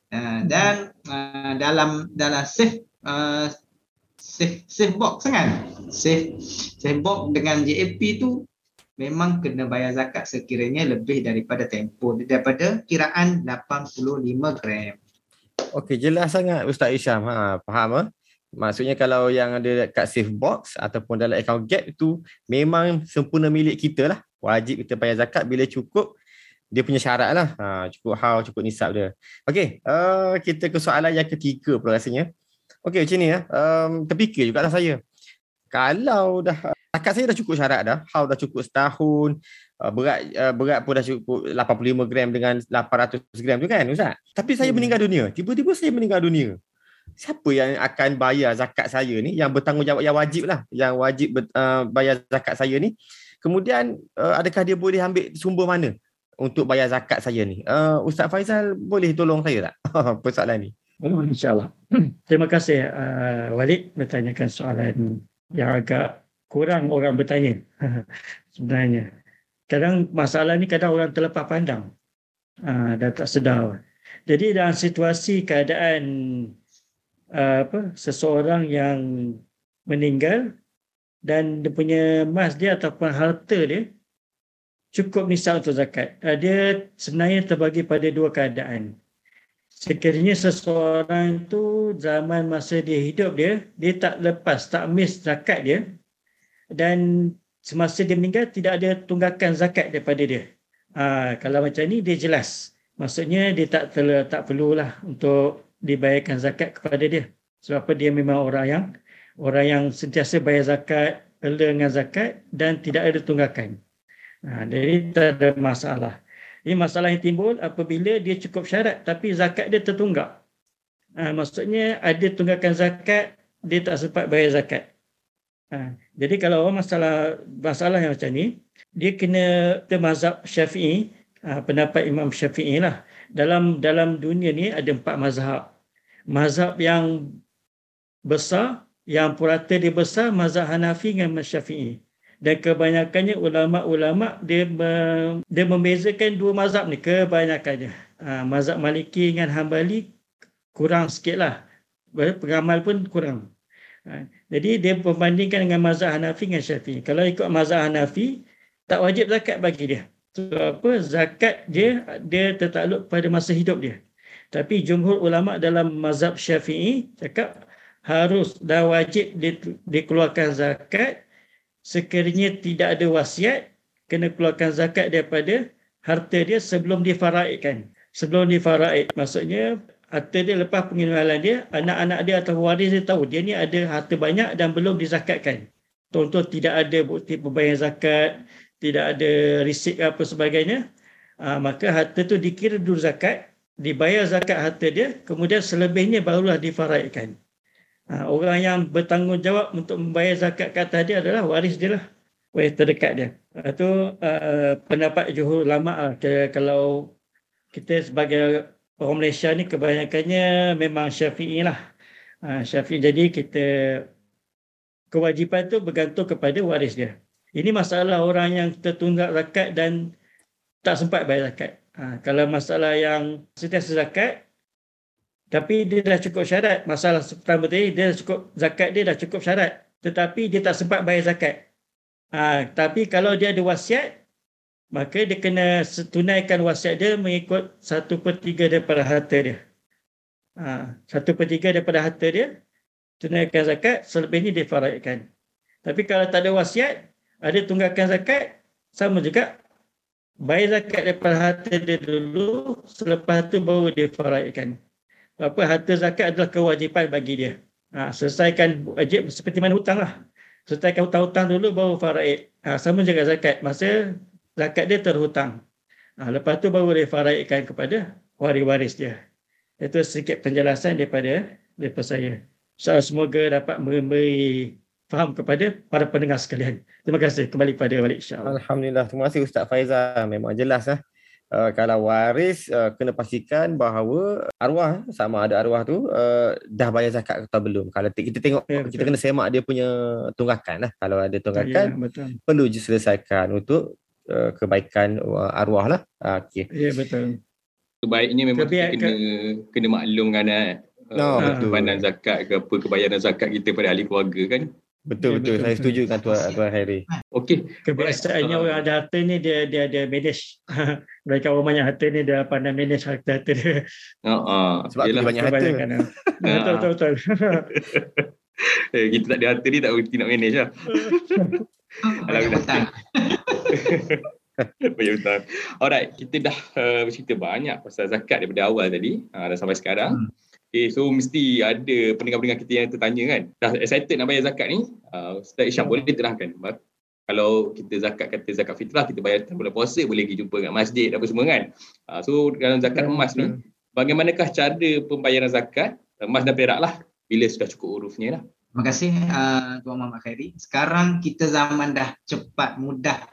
[0.09, 3.49] Uh, dan uh, dalam dalam safe uh,
[4.19, 5.71] safe safe box kan.
[5.89, 6.37] Safe
[6.77, 8.45] safe box dengan JAP tu
[8.99, 14.95] memang kena bayar zakat sekiranya lebih daripada tempoh daripada kiraan 85 gram.
[15.75, 17.23] Okey, jelas sangat Ustaz Isyam.
[17.31, 18.07] Ha, faham ah?
[18.49, 23.79] Maksudnya kalau yang ada kat safe box ataupun dalam account gap itu memang sempurna milik
[23.79, 24.21] kita lah.
[24.41, 26.19] Wajib kita bayar zakat bila cukup
[26.69, 27.49] dia punya syarat lah.
[27.57, 29.13] Ha, cukup haul, cukup nisab dia.
[29.49, 32.33] Okey, uh, kita ke soalan yang ketiga pula rasanya.
[32.89, 33.39] Okey, macam ni ya.
[33.53, 35.05] Um, terfikir juga lah saya.
[35.69, 37.99] Kalau dah zakat saya dah cukup syarat dah.
[38.17, 39.37] Haul dah cukup setahun.
[39.77, 44.17] Uh, berat uh, berat pun dah cukup 85 gram dengan 800 gram tu kan Ustaz?
[44.33, 44.77] Tapi saya hmm.
[44.81, 45.25] meninggal dunia.
[45.29, 46.57] Tiba-tiba saya meninggal dunia
[47.17, 51.83] siapa yang akan bayar zakat saya ni yang bertanggungjawab yang wajib lah yang wajib uh,
[51.89, 52.99] bayar zakat saya ni
[53.41, 55.95] kemudian uh, adakah dia boleh ambil sumber mana
[56.37, 59.75] untuk bayar zakat saya ni uh, Ustaz Faizal boleh tolong saya tak
[60.25, 60.71] persoalan ni
[61.03, 61.69] oh, InsyaAllah
[62.29, 64.97] terima kasih uh, Walid bertanyakan soalan
[65.55, 67.61] yang agak kurang orang bertanya
[68.55, 69.13] sebenarnya
[69.69, 71.93] kadang masalah ni kadang orang terlepas pandang
[72.65, 73.85] uh, dan tak sedar
[74.29, 76.05] jadi dalam situasi keadaan
[77.33, 78.99] uh, apa seseorang yang
[79.89, 80.53] meninggal
[81.25, 83.89] dan dia punya emas dia ataupun harta dia
[84.93, 86.17] cukup nisab untuk zakat.
[86.25, 88.97] Uh, dia sebenarnya terbagi pada dua keadaan.
[89.79, 95.79] Sekiranya seseorang itu zaman masa dia hidup dia, dia tak lepas, tak miss zakat dia
[96.67, 97.31] dan
[97.63, 100.51] semasa dia meninggal tidak ada tunggakan zakat daripada dia.
[100.99, 102.75] Ha, kalau macam ni dia jelas.
[102.99, 107.31] Maksudnya dia tak terla, tak perlulah untuk dibayarkan zakat kepada dia.
[107.63, 108.85] Sebab apa dia memang orang yang
[109.39, 113.79] orang yang sentiasa bayar zakat, rela dengan zakat dan tidak ada tunggakan.
[114.43, 116.19] Ha, jadi tak ada masalah.
[116.69, 120.37] Ini masalah yang timbul apabila dia cukup syarat tapi zakat dia tertunggak.
[121.17, 124.93] Ha, maksudnya ada tunggakan zakat, dia tak sempat bayar zakat.
[125.73, 128.61] Ha, jadi kalau masalah masalah yang macam ni,
[128.93, 131.09] dia kena ke mazhab syafi'i,
[131.41, 133.01] ha, pendapat Imam Syafi'i lah.
[133.33, 135.73] Dalam dalam dunia ni ada empat mazhab.
[136.29, 137.33] Mazhab yang
[138.21, 142.05] besar, yang purata dia besar, mazhab Hanafi dengan Syafi'i
[142.39, 144.63] dan kebanyakannya ulama-ulama dia
[145.51, 147.91] dia membezakan dua mazhab ni kebanyakannya.
[148.23, 150.15] Ha, mazhab Maliki dengan Hambali
[150.75, 151.67] kurang sikitlah
[152.15, 153.51] pengamal pun kurang.
[154.07, 157.03] Ha, jadi dia membandingkan dengan mazhab Hanafi dengan Syafi'i.
[157.03, 158.47] Kalau ikut mazhab Hanafi
[158.87, 160.03] tak wajib zakat bagi dia.
[160.39, 160.91] Sebab apa?
[161.03, 163.99] Zakat dia dia tertakluk pada masa hidup dia.
[164.55, 167.67] Tapi jumhur ulama dalam mazhab Syafi'i cakap
[168.07, 169.37] harus dah wajib
[169.85, 171.28] dikeluarkan zakat
[171.93, 173.59] sekiranya tidak ada wasiat
[174.11, 175.55] kena keluarkan zakat daripada
[176.09, 177.77] harta dia sebelum difaraidkan
[178.19, 179.63] sebelum difaraid maksudnya
[180.13, 184.15] harta dia lepas pengenalan dia anak-anak dia atau waris dia tahu dia ni ada harta
[184.25, 185.69] banyak dan belum dizakatkan.
[186.09, 188.31] Contoh tidak ada bukti pembayaran zakat
[188.83, 189.31] tidak ada
[189.67, 190.89] risik apa sebagainya
[191.43, 197.35] ah, maka harta tu dikira dulu zakat dibayar zakat harta dia kemudian selebihnya barulah difaraidkan
[198.09, 202.05] Ha, orang yang bertanggungjawab untuk membayar zakat ke atas dia adalah waris dia lah.
[202.57, 203.29] Waris terdekat dia.
[203.53, 206.13] Itu uh, uh, pendapat juhur lama lah.
[206.49, 207.13] Kalau
[207.69, 211.77] kita sebagai orang Malaysia ni kebanyakannya memang syafi'i lah.
[212.41, 213.67] Uh, syafi'i jadi kita
[215.13, 217.21] kewajipan tu bergantung kepada waris dia.
[217.53, 220.17] Ini masalah orang yang tertunggak zakat dan
[220.81, 221.85] tak sempat bayar zakat.
[222.01, 224.48] Ha, kalau masalah yang setiasa zakat,
[225.49, 226.85] tapi dia dah cukup syarat.
[226.85, 229.73] Masalah pertama tadi dia dah cukup zakat dia dah cukup syarat.
[230.05, 231.55] Tetapi dia tak sempat bayar zakat.
[232.33, 234.21] Ha, tapi kalau dia ada wasiat
[234.89, 239.57] maka dia kena tunaikan wasiat dia mengikut satu per tiga daripada harta dia.
[240.57, 242.61] Ha, per tiga daripada harta dia
[243.19, 245.27] tunaikan zakat selebihnya dia faraidkan
[245.83, 247.11] tapi kalau tak ada wasiat
[247.43, 248.63] ada tunggakan zakat
[248.95, 249.59] sama juga
[250.39, 254.79] bayar zakat daripada harta dia dulu selepas tu baru dia faraidkan
[255.39, 257.53] apa harta zakat adalah kewajipan bagi dia.
[257.95, 260.21] Ha, selesaikan wajib seperti mana hutang lah.
[260.69, 262.51] Selesaikan hutang-hutang dulu baru faraid.
[262.67, 263.63] Ha, sama juga zakat.
[263.65, 264.19] Masa
[264.59, 265.63] zakat dia terhutang.
[266.19, 269.23] Ha, lepas tu baru dia faraidkan kepada waris-waris dia.
[269.79, 271.47] Itu sedikit penjelasan daripada
[271.79, 272.43] daripada saya.
[272.79, 274.75] So, semoga dapat memberi
[275.09, 276.85] faham kepada para pendengar sekalian.
[277.07, 277.49] Terima kasih.
[277.49, 278.61] Kembali pada balik insyaAllah.
[278.61, 279.05] Alhamdulillah.
[279.09, 280.27] Terima kasih Ustaz Faizal.
[280.29, 280.87] Memang jelas.
[280.87, 280.99] Eh?
[281.53, 287.13] Uh, kalau waris uh, kena pastikan bahawa arwah sama ada arwah tu uh, dah bayar
[287.15, 287.89] zakat atau belum.
[287.93, 289.89] Kalau kita tengok ya, kita kena semak dia punya
[290.37, 290.91] tunggakan lah.
[290.97, 292.29] Kalau ada tunggakan ya, betul.
[292.45, 293.97] perlu diselesaikan untuk
[294.29, 296.01] uh, kebaikan uh, arwah lah.
[296.21, 296.69] Uh, okay.
[296.73, 297.41] Ya betul.
[297.99, 299.75] Sebaiknya memang Kebiak, kita kena ke...
[299.75, 300.87] kena maklumkan eh.
[301.09, 301.73] No, uh, betul.
[301.99, 304.63] Zakat ke apa kebayaran zakat kita pada ahli keluarga kan.
[305.07, 305.57] Betul ya, betul.
[305.63, 307.01] Saya setuju dengan tuan tuan Harry.
[307.31, 307.59] Okey.
[307.87, 310.59] Kebiasaannya orang ada harta ni dia dia ada manage.
[311.29, 313.87] Mereka orang banyak harta ni dia pandai manage harta harta dia.
[314.27, 315.59] Ha uh, uh, sebab dia banyak harta.
[316.43, 317.13] betul betul betul.
[318.97, 320.69] eh, kita tak ada harta ni tak boleh nak manage lah.
[322.29, 322.85] Alhamdulillah.
[324.83, 325.41] Banyak hutang.
[325.79, 330.27] Alright, kita dah uh, bercerita banyak pasal zakat daripada awal tadi uh, dan sampai sekarang.
[330.27, 330.48] Hmm.
[330.69, 333.43] Okay, so mesti ada pendengar-pendengar kita yang tertanya kan.
[333.57, 334.85] Dah excited nak bayar zakat ni.
[335.09, 336.53] Uh, Ustaz Isyam boleh terangkan.
[337.25, 341.09] Kalau kita zakat kata zakat fitrah, kita bayar bulan puasa, boleh pergi jumpa kat masjid
[341.17, 341.73] apa semua kan.
[342.05, 343.65] Uh, so dalam zakat emas ni,
[343.97, 347.01] bagaimanakah cara pembayaran zakat emas dan perak lah
[347.33, 348.43] bila sudah cukup hurufnya lah.
[348.69, 350.53] Terima kasih uh, Tuan Muhammad Khairi.
[350.61, 353.25] Sekarang kita zaman dah cepat, mudah.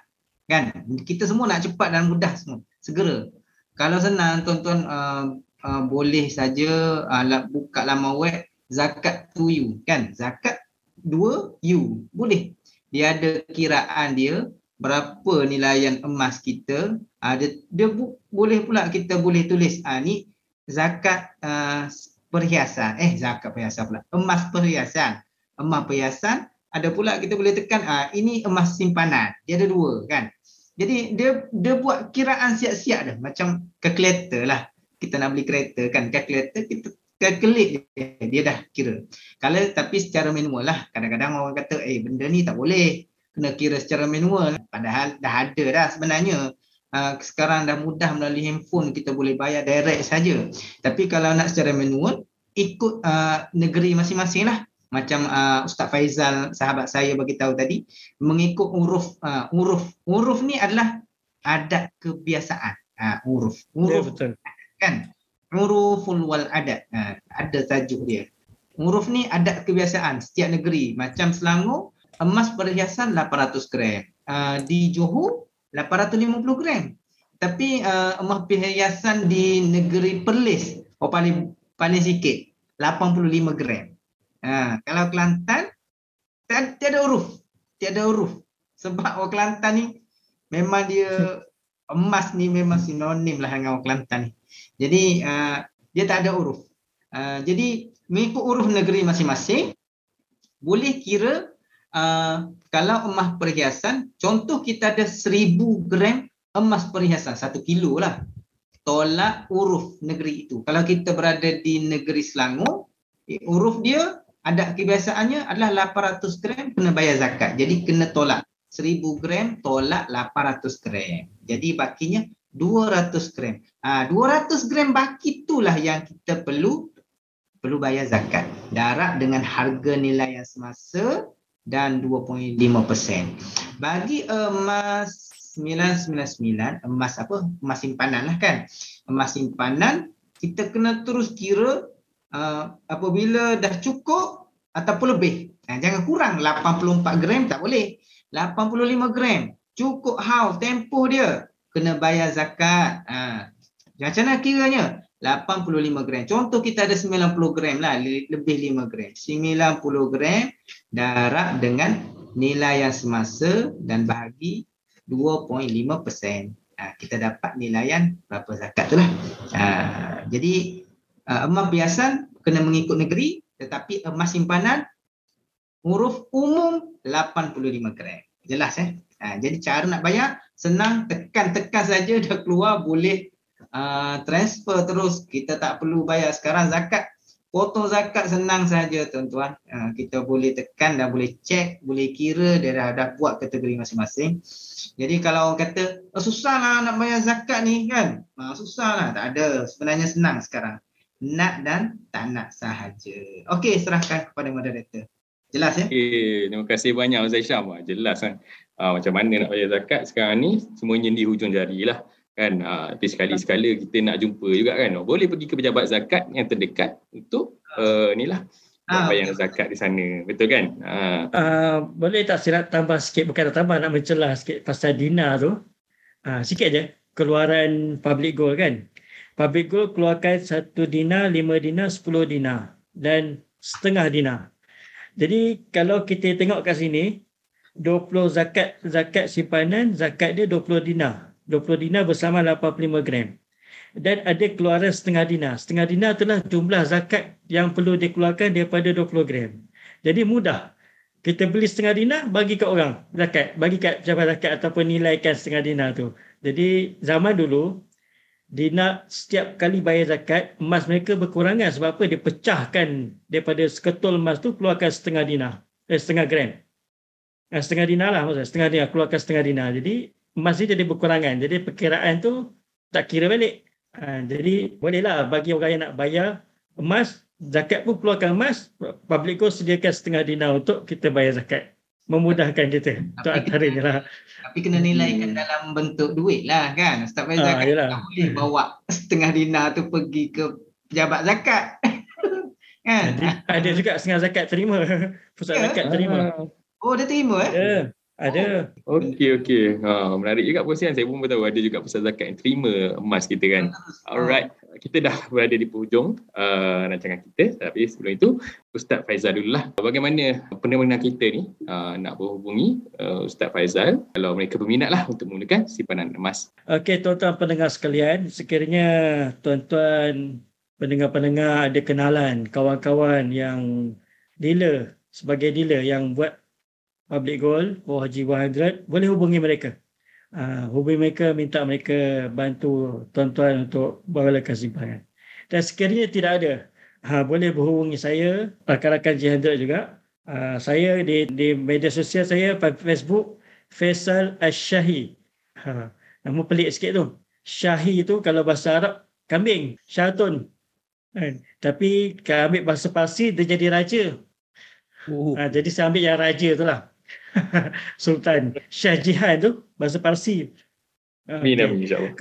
[0.48, 0.88] Kan?
[1.04, 2.64] Kita semua nak cepat dan mudah semua.
[2.80, 3.28] Segera.
[3.76, 10.14] Kalau senang tuan-tuan uh, uh, boleh saja uh, buka laman web zakat to you kan?
[10.14, 10.62] Zakat
[11.02, 12.06] dua you.
[12.14, 12.54] Boleh.
[12.94, 19.18] Dia ada kiraan dia berapa nilaian emas kita uh, dia, dia bu- boleh pula kita
[19.18, 20.30] boleh tulis uh, ni
[20.70, 21.90] zakat uh,
[22.30, 23.02] perhiasan.
[23.02, 24.00] Eh zakat perhiasan pula.
[24.14, 25.26] Emas perhiasan.
[25.58, 29.34] Emas perhiasan ada pula kita boleh tekan uh, ini emas simpanan.
[29.48, 30.28] Dia ada dua kan?
[30.76, 33.18] Jadi dia dia buat kiraan siap-siap dah.
[33.24, 34.68] Macam kalkulator lah.
[34.98, 39.04] Kita nak beli kereta kan kalkulator kita kalkulate dia, dia dah kira.
[39.40, 40.88] Kalau tapi secara manual lah.
[40.92, 44.60] Kadang-kadang orang kata eh benda ni tak boleh kena kira secara manual.
[44.68, 46.38] Padahal dah ada dah sebenarnya.
[46.96, 50.48] Uh, sekarang dah mudah melalui handphone kita boleh bayar direct saja.
[50.80, 52.24] Tapi kalau nak secara manual
[52.56, 54.64] ikut uh, negeri masing-masing lah
[54.96, 57.84] macam uh, Ustaz Faizal sahabat saya bagi tahu tadi
[58.24, 61.04] mengikut huruf uh, huruf huruf ni adalah
[61.44, 64.32] adat kebiasaan uh, huruf huruf Ya, betul.
[64.86, 64.96] Kan?
[65.50, 68.30] Huruful wal adat uh, ada tajuk dia.
[68.78, 70.94] Huruf ni adat kebiasaan setiap negeri.
[70.94, 74.06] Macam Selangor emas perhiasan 800 gram.
[74.26, 76.94] Uh, di Johor 850 gram.
[77.42, 82.38] Tapi uh, emas perhiasan di negeri Perlis oh paling paling sikit
[82.80, 83.86] 85 gram.
[84.46, 85.64] Ha, kalau Kelantan
[86.48, 87.42] tiada huruf.
[87.82, 88.44] Tiada huruf.
[88.78, 89.86] Sebab orang Kelantan ni
[90.52, 91.42] memang dia
[91.90, 94.32] emas ni memang sinonim lah dengan orang Kelantan ni.
[94.76, 95.64] Jadi uh,
[95.96, 96.68] dia tak ada huruf.
[97.16, 99.72] Uh, jadi mengikut huruf negeri masing-masing
[100.60, 101.54] boleh kira
[101.96, 105.56] uh, kalau emas perhiasan contoh kita ada 1000
[105.88, 108.24] gram emas perhiasan satu kilo lah
[108.86, 110.62] tolak huruf negeri itu.
[110.64, 112.88] Kalau kita berada di negeri Selangor
[113.26, 117.58] eh, huruf dia adat kebiasaannya adalah 800 gram kena bayar zakat.
[117.58, 118.46] Jadi kena tolak.
[118.70, 121.26] 1000 gram tolak 800 gram.
[121.50, 122.22] Jadi bakinya
[122.56, 123.60] 200 gram.
[123.84, 126.88] Ha, 200 gram baki itulah yang kita perlu
[127.60, 128.48] perlu bayar zakat.
[128.72, 131.28] Darab dengan harga nilai yang semasa
[131.68, 132.56] dan 2.5%.
[133.78, 137.44] Bagi emas 999, emas apa?
[137.60, 138.66] Emas simpanan lah kan.
[139.12, 141.92] Emas simpanan, kita kena terus kira
[142.32, 145.52] uh, apabila dah cukup ataupun lebih.
[145.68, 148.00] Ha, jangan kurang 84 gram tak boleh.
[148.32, 153.04] 85 gram cukup haul tempoh dia kena bayar zakat.
[153.04, 153.52] Ha.
[154.00, 155.04] Macam mana kiranya?
[155.20, 156.24] 85 gram.
[156.24, 159.12] Contoh kita ada 90 gram lah, le- lebih 5 gram.
[159.12, 160.44] 90 gram
[160.96, 162.00] darab dengan
[162.40, 164.64] nilai yang semasa dan bahagi
[165.12, 166.56] 2.5%.
[166.76, 169.10] Ha, kita dapat nilaian berapa zakat tu lah.
[169.56, 169.66] Ha,
[170.28, 170.84] jadi
[171.32, 174.84] uh, emas biasan kena mengikut negeri tetapi emas simpanan
[175.88, 178.22] huruf umum 85 gram.
[178.44, 179.00] Jelas eh?
[179.24, 183.30] Ha, jadi cara nak bayar senang tekan-tekan saja dah keluar boleh
[183.76, 187.12] uh, transfer terus kita tak perlu bayar sekarang zakat
[187.52, 192.76] potong zakat senang saja tuan-tuan uh, kita boleh tekan dan boleh cek boleh kira dia
[192.76, 194.44] dah, dah buat kategori masing-masing
[195.00, 199.08] jadi kalau orang kata oh, susah lah nak bayar zakat ni kan uh, susah lah
[199.16, 200.80] tak ada sebenarnya senang sekarang
[201.24, 203.18] nak dan tak nak sahaja.
[203.56, 205.08] Okey, serahkan kepada moderator.
[205.54, 205.88] Jelas ya?
[205.88, 207.72] Okay, terima kasih banyak Ustaz Syam.
[207.88, 208.44] Jelas kan.
[208.76, 212.04] Ah, macam mana nak bayar zakat sekarang ni semuanya di hujung jari lah.
[212.36, 214.92] Kan, ah, tapi sekali-sekala kita nak jumpa juga kan.
[215.00, 218.44] Oh, boleh pergi ke pejabat zakat yang terdekat untuk uh, ni lah.
[218.86, 220.22] Ah, bayar zakat di sana.
[220.28, 220.66] Betul kan?
[220.84, 224.94] Ah, Uh, boleh tak saya nak tambah sikit, bukan nak tambah, nak mencelah sikit pasal
[225.00, 225.58] Dina tu.
[226.28, 226.84] Uh, sikit je,
[227.16, 228.92] keluaran public goal kan.
[229.40, 234.36] Public goal keluarkan satu Dina, lima Dina, sepuluh Dina dan setengah Dina.
[235.16, 237.25] Jadi kalau kita tengok kat sini,
[237.76, 241.36] 20 zakat zakat simpanan, zakat dia 20 Dina.
[241.48, 243.28] 20 Dina bersama 85 gram.
[243.96, 245.52] Dan ada keluaran setengah Dina.
[245.60, 249.52] Setengah Dina itulah jumlah zakat yang perlu dikeluarkan daripada 20 gram.
[250.06, 250.76] Jadi mudah.
[251.26, 253.58] Kita beli setengah dina, bagi kat orang zakat.
[253.58, 256.14] Bagi kat pejabat zakat ataupun nilaikan setengah dina tu.
[256.46, 257.82] Jadi zaman dulu,
[258.46, 261.74] dina setiap kali bayar zakat, emas mereka berkurangan.
[261.74, 262.04] Sebab apa?
[262.06, 262.90] Dia pecahkan
[263.26, 265.50] daripada seketul emas tu, keluarkan setengah dina.
[265.90, 266.50] Eh, setengah gram.
[267.56, 268.44] Eh, setengah dina lah maksudnya.
[268.44, 269.66] Setengah dina, keluarkan setengah dina.
[269.72, 269.94] Jadi
[270.36, 271.36] emas ni jadi berkurangan.
[271.40, 272.52] Jadi perkiraan tu
[272.92, 273.64] tak kira balik.
[273.96, 276.44] Ha, jadi bolehlah bagi orang yang nak bayar
[276.76, 278.76] emas, zakat pun keluarkan emas,
[279.08, 281.72] public go sediakan setengah dinar untuk kita bayar zakat.
[282.06, 283.00] Memudahkan kita.
[283.00, 283.98] Itu Tapi- antaranya lah.
[284.44, 287.08] Tapi kena nilaikan dalam bentuk duit lah kan.
[287.08, 287.88] Ustaz Faizal Ah, kan yelah.
[287.90, 290.44] tak boleh bawa setengah dinar tu pergi ke
[290.92, 291.64] pejabat zakat.
[292.86, 293.16] kan?
[293.16, 294.78] Jadi ada juga setengah zakat terima.
[295.40, 295.62] Pusat Ya.
[295.66, 296.18] zakat terima.
[296.86, 297.50] Oh dia terima eh?
[297.50, 297.78] Ya,
[298.22, 298.70] ada.
[298.86, 299.82] Okey, okey.
[299.82, 300.94] Ha, menarik juga perkongsian.
[300.94, 303.74] Saya pun tahu ada juga pusat zakat yang terima emas kita kan.
[304.06, 304.54] Alright,
[304.86, 307.58] kita dah berada di penghujung uh, rancangan kita.
[307.58, 308.28] Tapi sebelum itu,
[308.70, 309.74] Ustaz Faizal dulu lah.
[309.82, 315.26] Bagaimana pendengar kita ni uh, nak berhubungi uh, Ustaz Faizal kalau mereka berminat lah untuk
[315.26, 316.54] menggunakan simpanan emas.
[316.70, 318.88] Okey, tuan-tuan pendengar sekalian, sekiranya
[319.42, 320.38] tuan-tuan
[320.78, 323.90] pendengar-pendengar ada kenalan kawan-kawan yang
[324.38, 326.45] dealer sebagai dealer yang buat
[327.12, 329.70] public goal, oh Haji 100, boleh hubungi mereka.
[330.36, 335.00] uh, hubungi mereka minta mereka bantu tuan-tuan untuk berlakukan simpangan.
[335.52, 336.54] Dan sekiranya tidak ada,
[337.06, 339.80] uh, boleh berhubungi saya, rakan-rakan Jihandra juga.
[340.26, 343.38] Uh, saya di, di media sosial saya, Facebook,
[343.70, 345.14] Faisal Ashahi.
[345.62, 345.92] Ha,
[346.26, 347.06] nama pelik sikit tu.
[347.46, 348.94] Syahi tu kalau bahasa Arab,
[349.30, 350.50] kambing, syatun.
[351.14, 351.46] Kan?
[351.62, 354.04] Tapi kalau ambil bahasa Parsi, dia jadi raja.
[355.08, 355.38] Uh.
[355.38, 356.90] Ha, jadi saya ambil yang raja tu lah.
[358.04, 360.54] Sultan Syah Jihan tu bahasa Parsi.
[361.26, 361.86] Amin okay.
[361.86, 362.14] insyaAllah.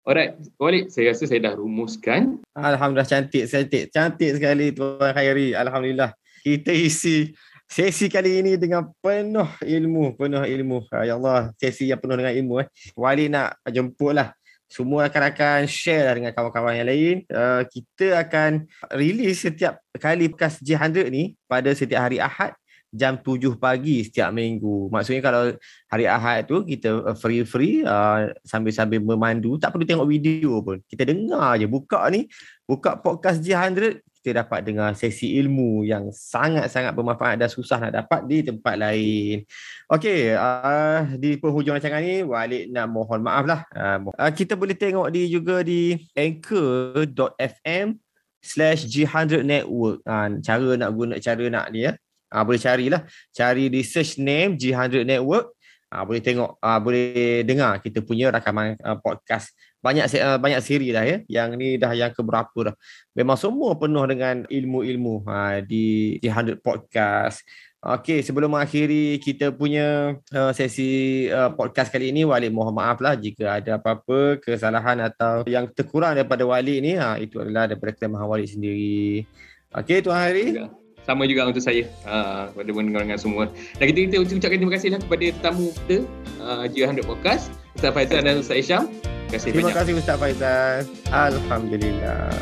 [0.08, 2.40] Alright, Walid, saya rasa saya dah rumuskan.
[2.56, 3.92] Alhamdulillah cantik, cantik.
[3.92, 5.52] Cantik sekali Tuan Khairi.
[5.52, 6.16] Alhamdulillah.
[6.40, 7.28] Kita isi
[7.68, 10.88] sesi kali ini dengan penuh ilmu, penuh ilmu.
[11.04, 12.64] Ya Allah, sesi yang penuh dengan ilmu.
[12.64, 12.68] Eh.
[12.96, 14.32] Walid nak jemput lah.
[14.68, 17.16] Semua rakan-rakan share lah dengan kawan-kawan yang lain.
[17.32, 22.52] Uh, kita akan release setiap kali bekas J100 ni pada setiap hari Ahad
[22.88, 24.88] jam 7 pagi setiap minggu.
[24.88, 25.52] Maksudnya kalau
[25.92, 30.80] hari Ahad tu kita uh, free-free uh, sambil-sambil memandu, tak perlu tengok video pun.
[30.88, 32.28] Kita dengar je buka ni,
[32.64, 38.26] buka podcast J100, kita dapat dengar sesi ilmu yang sangat-sangat bermanfaat dan susah nak dapat
[38.26, 39.46] di tempat lain.
[39.86, 43.60] Okey, uh, di penghujung rancangan ni, Walid nak mohon maaf lah.
[43.72, 47.94] Uh, kita boleh tengok di juga di anchor.fm
[48.42, 50.02] slash G100 Network.
[50.02, 51.94] Uh, cara nak guna, cara nak ni ya.
[52.28, 53.02] Uh, boleh carilah.
[53.32, 55.54] Cari research name G100 Network.
[55.88, 59.56] Uh, boleh tengok, uh, boleh dengar kita punya rakaman uh, podcast.
[59.78, 61.22] Banyak uh, banyak siri dah ya.
[61.30, 62.74] Yang ni dah yang keberapa dah.
[63.14, 67.42] Memang semua penuh dengan ilmu-ilmu uh, di G100 Podcast.
[67.78, 73.14] Okey, sebelum mengakhiri kita punya uh, sesi uh, podcast kali ini, Walid mohon maaf lah
[73.14, 78.26] jika ada apa-apa kesalahan atau yang terkurang daripada Walid ni, ha, itu adalah daripada kelemahan
[78.26, 79.22] Walid sendiri.
[79.70, 80.58] Okey, Tuan Hari.
[81.06, 83.46] Sama juga untuk saya uh, kepada pendengar semua.
[83.78, 85.96] Dan kita, kita ucapkan terima kasih lah kepada tetamu kita
[86.42, 87.44] uh, G100 Podcast
[87.78, 88.90] Ustaz Faizal dan Ustaz Isyam.
[89.28, 89.76] Terima kasih terima banyak.
[89.76, 90.72] kasih Ustaz Faizal.
[91.12, 92.32] Alhamdulillah.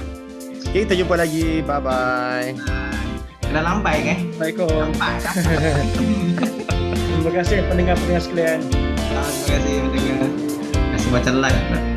[0.70, 1.66] Okay, kita jumpa lagi.
[1.66, 2.48] Bye-bye.
[3.50, 4.18] Dah lambai kan?
[4.38, 4.94] Assalamualaikum.
[4.94, 5.34] Lambai kan?
[7.26, 8.60] Terima kasih pendengar-pendengar sekalian.
[9.18, 10.30] Ah, terima kasih mendengar.
[10.30, 11.95] Terima kasih baca live.